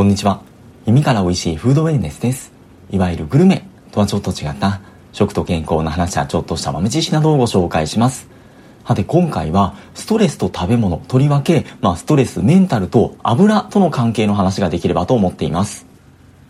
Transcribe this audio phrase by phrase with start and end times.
[0.00, 0.40] こんにちは。
[0.86, 2.54] 耳から美味しいフードウェルネスです。
[2.90, 4.80] いわゆるグルメとはちょっと違った
[5.12, 8.26] 食と健康の話やちょっとした豆知識などをご紹介します。
[8.86, 15.84] さて今回はストレスと食べ物、とりわけ、まあストレス、メンタルと油との関係の話ができればと思っています。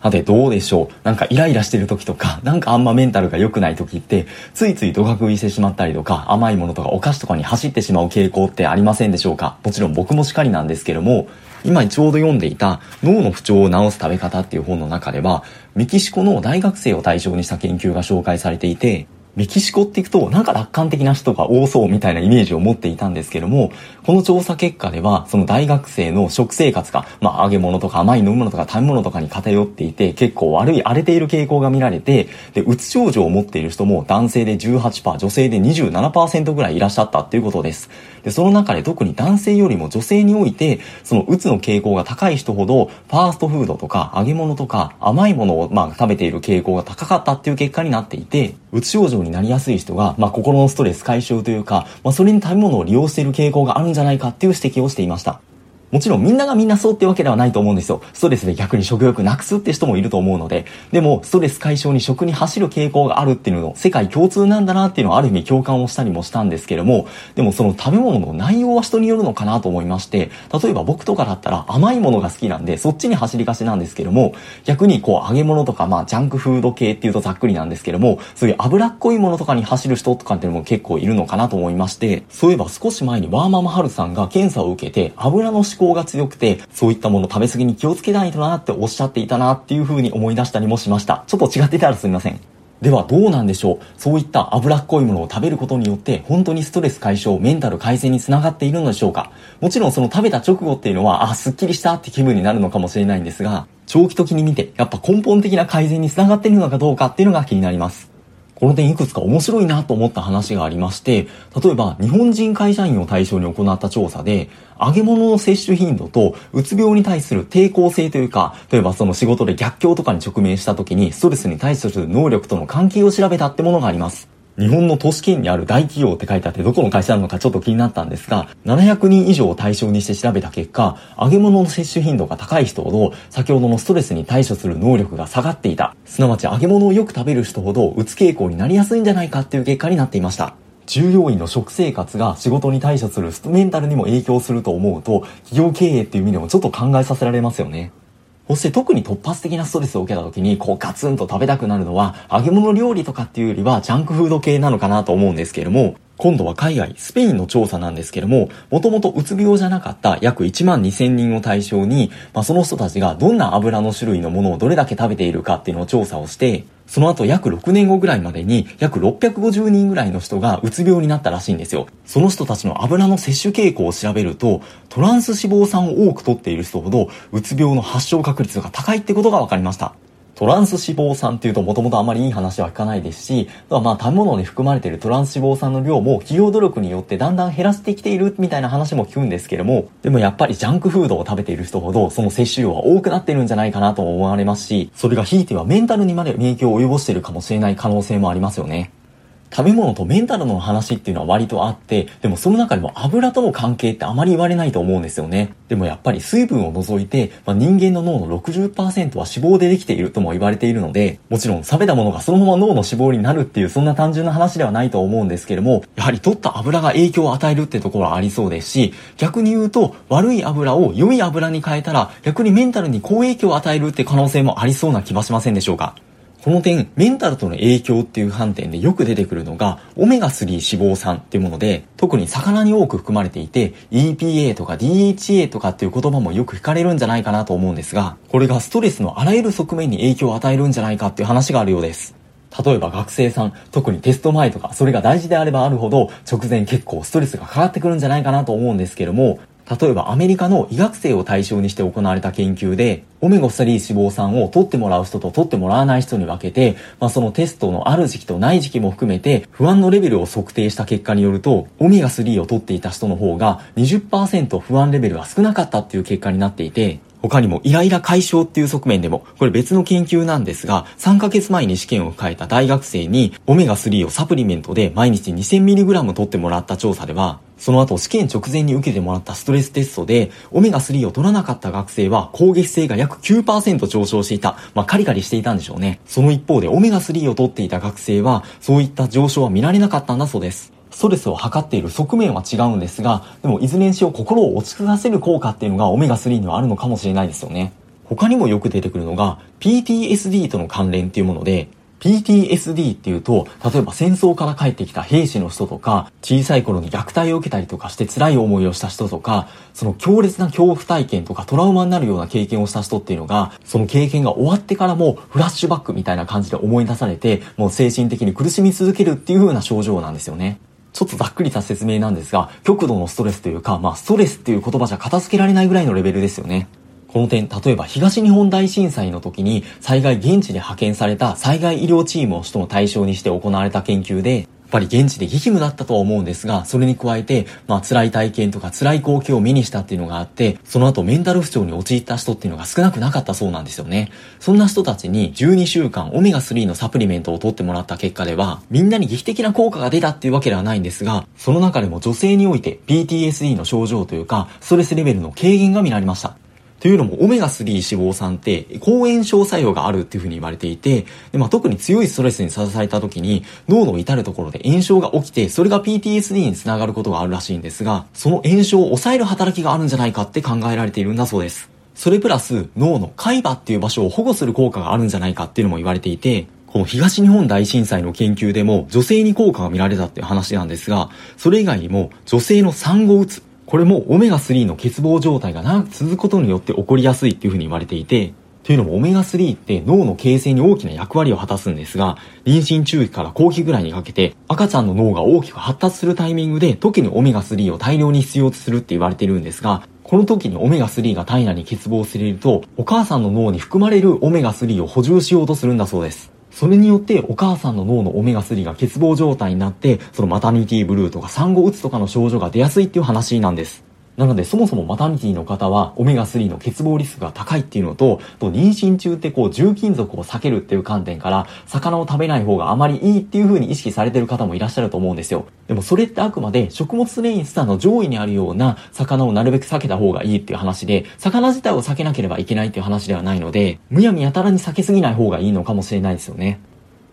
[0.01, 9.57] さてどうでしょうなんかイライラしてる時とか、 なんかあんまメンタルが良くない時って、ついついドカ食いしてしまったりとか、甘いものとかお菓子とかに走ってしまう傾向ってありませんでしょうか？
[9.65, 11.27] もちろん僕もしかりなんですけども、
[11.63, 15.43] 今ちょうど読んでいた脳の不調を治す食べ方っていう本の中では、
[15.75, 23.71] メキシコの大学生を対象にした研究が紹介されていて、メキシコって行くとなんか楽観的な人が多そうみたいなイメージを持っていたんですけども、
[24.03, 37.89] この調査結果では、その大学生の食生活が、まあ揚げ物とか甘い飲み物とか食べ物とかに偏っていて、結構悪い荒れている傾向が見られて、で、うつ症状を持っている人も男性で18%、女性で27%ぐらいいらっしゃったっていうことです。
[38.23, 55.41] で、その中で特に男性よりも女性において、そのうつの傾向が高い人ほど、ファーストフードとか揚げ物とか甘いものをまあ食べている傾向が高かったっていう結果になっていて、うつ症状になりやすい人が、まあ心のストレス解消というか、まあそれに食べ物を利用している傾向があるんじゃないかっていう指摘をしていました。
[55.91, 58.01] もちろんみんながみんなそうってわけではないと思うんですよ。
[58.13, 60.65] ストレスで逆に食欲なくすって人もいると思うので。
[60.91, 70.31] でも、ストレス解消に食に走る傾向があるっていうのの世界共通なんだなっていうのはある意味共感をしたりもしたんですけども、でもその食べ物の内容は人によるのかなと思いまして、
[70.63, 91.23] 例えば僕とかだったら甘いものが好きなんで、そっちに走りがちなんですけども、逆にこう揚げ物とかまあジャンクフード系っていうとざっくりなんですけども、そういう脂っこいものとかに走る人とかっていうのも結構いるのかなと思いまして、そういえば少し前にワーママハルさんが検査を受けて油の思考が強くて、そういったもの食べ過ぎに気をつけないとなっておっしゃっていたなっていう風に思い出したりもしました。
[91.27, 92.39] ちょっと違ってたらすみません。
[92.81, 108.10] ではどうなんでしょうそういった脂っこいものを食べることによって本当にストレス解消、メンタル改善につながっているのでしょうかもちろんその食べた直後っていうのは、あ、すっきりしたって気分になるのかもしれないんですが、長期的に見てやっぱ根本的な改善につながっているのかどうかっていうのが気になります。
[108.61, 111.27] この点いくつか面白いなと思った話がありまして、
[111.63, 114.49] 例えば日本人会社員を対象に行った調査で、
[114.79, 124.29] 揚げ物の摂取頻度とうつ病に対する抵抗性というか、例えばその仕事で逆境とかに直面した時にストレスに対処する能力との関係を調べたってものがあります。
[124.61, 135.95] 日本の都市圏にある大企業って書いてあってどこの会社なのかちょっと気になったんですが、700人以上を対象にして調べた結果、揚げ物の摂取頻度が高い人ほど、先ほどのストレスに対処する能力が下がっていた。
[136.05, 140.53] すなわち揚げ物をよく食べる人ほど、うつ傾向になりやすいんじゃないかっていう結果になっていました。
[140.85, 147.91] 従業員の食生活が仕事に対処するメンタルにも影響すると思うと、企業経営っていう意味でもちょっと考えさせられますよね。
[148.51, 171.87] そして特に突発的なストレスを受けた時に、こうガツンと食べたくなるのは、揚げ物料理とかっていうよりは、ジャンクフード系なのかなと思うんですけれども、今度は海外、スペインの調査なんですけども、もともとうつ病じゃなかった約1万2000人を対象に、まあ、その人たちがどんな油の種類のものをどれだけ食べているかっていうのを調査をして、その後約6年後ぐらいまでに約650人ぐらいの人がうつ病になったらしいんですよ。
[172.05, 179.95] その人たちの油の摂取傾向を調べると、トランス脂肪酸を多く取っている人ほどうつ病の発症確率が高いってことが分かりました。
[180.41, 198.91] トランス脂肪酸っていうともともとあまりいい話は聞かないですし、まあ食べ物に含まれているトランス脂肪酸の量も企業努力によってだんだん減らしてきているみたいな話も聞くんですけども、でもやっぱりジャンクフードを食べている人ほどその摂取量は多くなってるんじゃないかなと思われますし、それがひいてはメンタルにまで影響を及ぼしているかもしれない可能性もありますよね。
[199.51, 205.53] 食べ物とメンタルの話っていうのは割とあって、でもその中でも油との関係ってあまり言われないと思うんですよね。
[205.67, 225.95] でもやっぱり水分を除いて、まあ、人間の脳の60%は脂肪でできているとも言われているので、もちろん食べたものがそのまま脳の脂肪になるっていうそんな単純な話ではないと思うんですけれども、やはり取った油が影響を与えるってところはありそうですし、逆に言うと悪い油を良い油に変えたら逆にメンタルに好影響を与えるって可能性もありそうな気はしませんでしょうか？
[226.43, 242.15] この点、メンタルとの影響っていう観点でよく出てくるのが、オメガ3脂肪酸っていうもので、特に魚に多く含まれていて、EPA とか DHA とかっていう言葉もよく聞かれるんじゃないかなと思うんですが、これがストレスのあらゆる側面に影響を与えるんじゃないかっていう話があるようです。
[242.65, 249.39] 例えば学生さん、特にテスト前とか、それが大事であればあるほど、直前結構ストレスがかかってくるんじゃないかなと思うんですけども、
[249.79, 284.57] 例えばアメリカの医学生を対象にして行われた研究で、オメガ3脂肪酸を取ってもらう人と取ってもらわない人に分けて、まあ、そのテストのある時期とない時期も含めて、不安のレベルを測定した結果によると、オメガ3を取っていた人の方が20%不安レベルが少なかったっていう結果になっていて、他にもイライラ解消っていう側面でも、これ別の研究なんですが、3ヶ月前に試験を控えた大学生に、オメガ3をサプリメントで毎日 2000mg 取ってもらった調査では、その後試験直前に受けてもらったストレステストで、オメガ3を取らなかった学生は攻撃性が約9%上昇していた。
[284.73, 285.99] まあ、カリカリしていたんでしょうね。
[286.07, 290.80] その一方で、オメガ3を取っていた学生は、そういった上昇は見られなかったんだそうです。
[291.01, 297.73] ストレスを測っている側面は違うんですが、でもいずれにしろ心を落ち着かせる効果っていうのがオメガ3にはあるのかもしれないですよね。
[298.05, 301.69] 他にもよく出てくるのが PTSD との関連っていうもので、
[302.01, 320.59] PTSD っていうと、例えば戦争から帰ってきた兵士の人とか、小さい頃に虐待を受けたりとかして辛い思いをした人とか、その強烈な恐怖体験とかトラウマになるような経験をした人っていうのが、その経験が終わってからもフラッシュバックみたいな感じで思い出されて、もう精神的に苦しみ続けるっていう風な症状なんですよね。
[320.93, 326.67] ちょっとざっくりした説明なんですが、極度のストレスというか、まあストレスっていう言葉じゃ片付けられないぐらいのレベルですよね。
[327.07, 344.11] この点、例えば東日本大震災の時に災害現地で派遣された災害医療チームを首都の対象にして行われた研究で、ぱり現地で激務だったとは思うんですが、それに加えて、まあ辛い体験とか辛い光景を目にしたっていうのがあって、その後メンタル不調に陥った人っていうのが少なくなかったそうなんですよね。
[344.39, 356.40] そんな人たちに12週間オメガ3のサプリメントを取ってもらった結果では、みんなに劇的な効果が出たっていうわけではないんですが、その中でも女性において PTSD の症状というか、ストレスレベルの軽減が見られました。
[356.81, 371.69] というのも、オメガ3脂肪酸って抗炎症作用があるっていうふうに言われていて、でまあ、特に強いストレスにさらされた時に、脳の至るところで炎症が起きて、それが PTSD につながることがあるらしいんですが、その炎症を抑える働きがあるんじゃないかって考えられているんだそうです。
[371.93, 388.33] それプラス、脳の海馬っていう場所を保護する効果があるんじゃないかっていうのも言われていて、この東日本大震災の研究でも女性に効果が見られたっていう話なんですが、それ以外にも女性の産後うつ、これもオメガ3の欠乏状態が長く続くことによって起こりやすいっていうふうに言われていて、
[388.63, 406.40] というのもオメガ3って脳の形成に大きな役割を果たすんですが、妊娠中期から後期ぐらいにかけて赤ちゃんの脳が大きく発達するタイミングで時にオメガ3を大量に必要とするって言われてるんですが、この時にオメガ3が体内に欠乏されると、お母さんの脳に含まれるオメガ3を補充しようとするんだそうです。
[406.51, 413.90] それによってお母さんの脳のオメガ3が欠乏状態になって、そのマタニティブルーとか産後うつとかの症状が出やすいっていう話なんです。
[414.21, 425.47] なので、そもそもマタニティの方は、オメガ3の欠乏リスクが高いっていうのと、と妊娠中ってこう、重金属を避けるっていう観点から、魚を食べない方があまりいいっていう風に意識されてる方もいらっしゃると思うんですよ。
[425.67, 436.59] でもそれってあくまで食物繊維スターの上位にあるような魚をなるべく避けた方がいいっていう話で、魚自体を避けなければいけないっていう話ではないので、むやみやたらに避けすぎない方がいいのかもしれないですよね。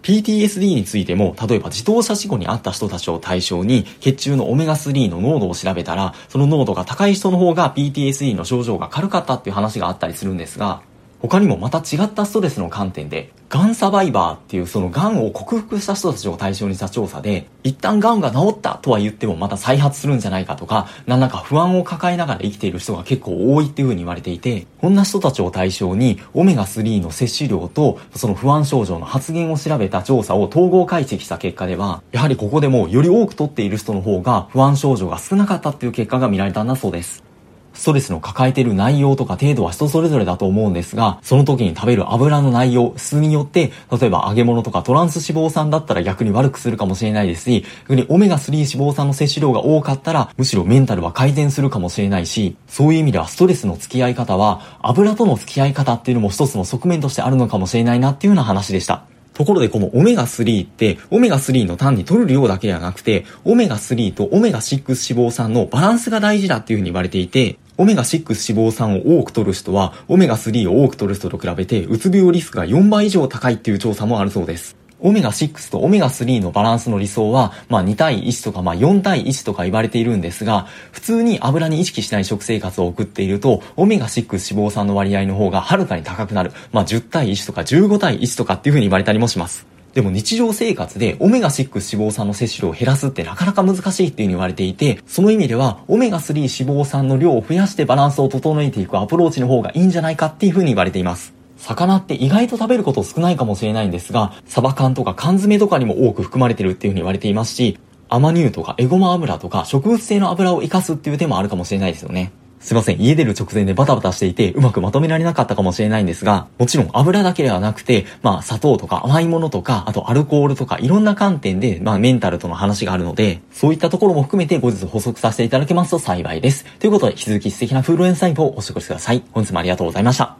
[0.03, 10.83] PTSD についても、例えば自動車事故に遭った人たちを対象に、血中のオメガ3の濃度を調べたら、その濃度が高い人の方が PTSD の症状が軽かったっていう話があったりするんですが、
[11.20, 37.28] 他にもまた違ったストレスの観点で、ガンサバイバーっていうそのガンを克服した人たちを対象にした調査で、一旦ガンが治ったとは言ってもまた再発するんじゃないかとか、何らか不安を抱えながら生きている人が結構多いっていう風に言われていて、こんな人たちを対象に、オメガ3の摂取量と、その不安症状の発現を調べた調査を統合解析した結果では、やはりここでもより多く取っている人の方が不安症状が少なかったっていう結果が見られたんだそうです。
[37.79, 59.05] ストレスの抱えている内容とか程度は人それぞれだと思うんですが、その時に食べる油の内容、質によって、例えば揚げ物とかトランス脂肪酸だったら逆に悪くするかもしれないですし、逆にオメガ3脂肪酸の摂取量が多かったら、むしろメンタルは改善するかもしれないし、そういう意味ではストレスの付き合い方は、油との付き合い方っていうのも一つの側面としてあるのかもしれないなっていうような話でした。
[59.39, 68.19] ところでこのオメガ3って、オメガ3の単に取る量だけではなくて、オメガ3とオメガ6脂肪酸のバランスが大事だっていうふうに言われていて、オメガ6
[68.55, 74.77] 脂肪酸を多く取る人は、オメガ3を多く取る人と比べて、うつ病リスクが4倍以上高いっていう調査もあるそうです。
[74.99, 86.51] オメガ6とオメガ3のバランスの理想は、まあ2対1とか、まあ4対1とか言われているんですが、普通に油に意識しない食生活を送っていると、オメガ6脂肪酸の割合の方がはるかに高くなる。
[86.73, 89.78] まあ10対1とか15対1とかっていう風に言われたりもします。
[89.98, 101.34] でも日常生活でオメガ6脂肪酸の摂取量を減らすってなかなか難しいっていうふうに言われていて、その意味ではオメガ3脂肪酸の量を増やしてバランスを整えていくアプローチの方がいいんじゃないかっていうふうに言われています。
[101.56, 107.76] 魚って意外と食べること少ないかもしれないんですが、サバ缶とか缶詰とかにも多く含まれてるっていうふうに言われていますし、
[108.08, 112.31] アマニ油とかエゴマ油とか植物性の油を活かすっていう手もあるかもしれないですよね。
[112.60, 126.65] すいません、家出る直前でバタバタしていて、うまくまとめられなかったかもしれないんですが、もちろん油だけではなくて、まあ砂糖とか甘いものとか、あとアルコールとか、いろんな観点で、まあメンタルとの話があるので、そういったところも含めて後日補足させていただけますと幸いです。
[126.79, 129.22] ということで、引き続き素敵なフードエンサイトをお過ごしください。
[129.32, 130.38] 本日もありがとうございました。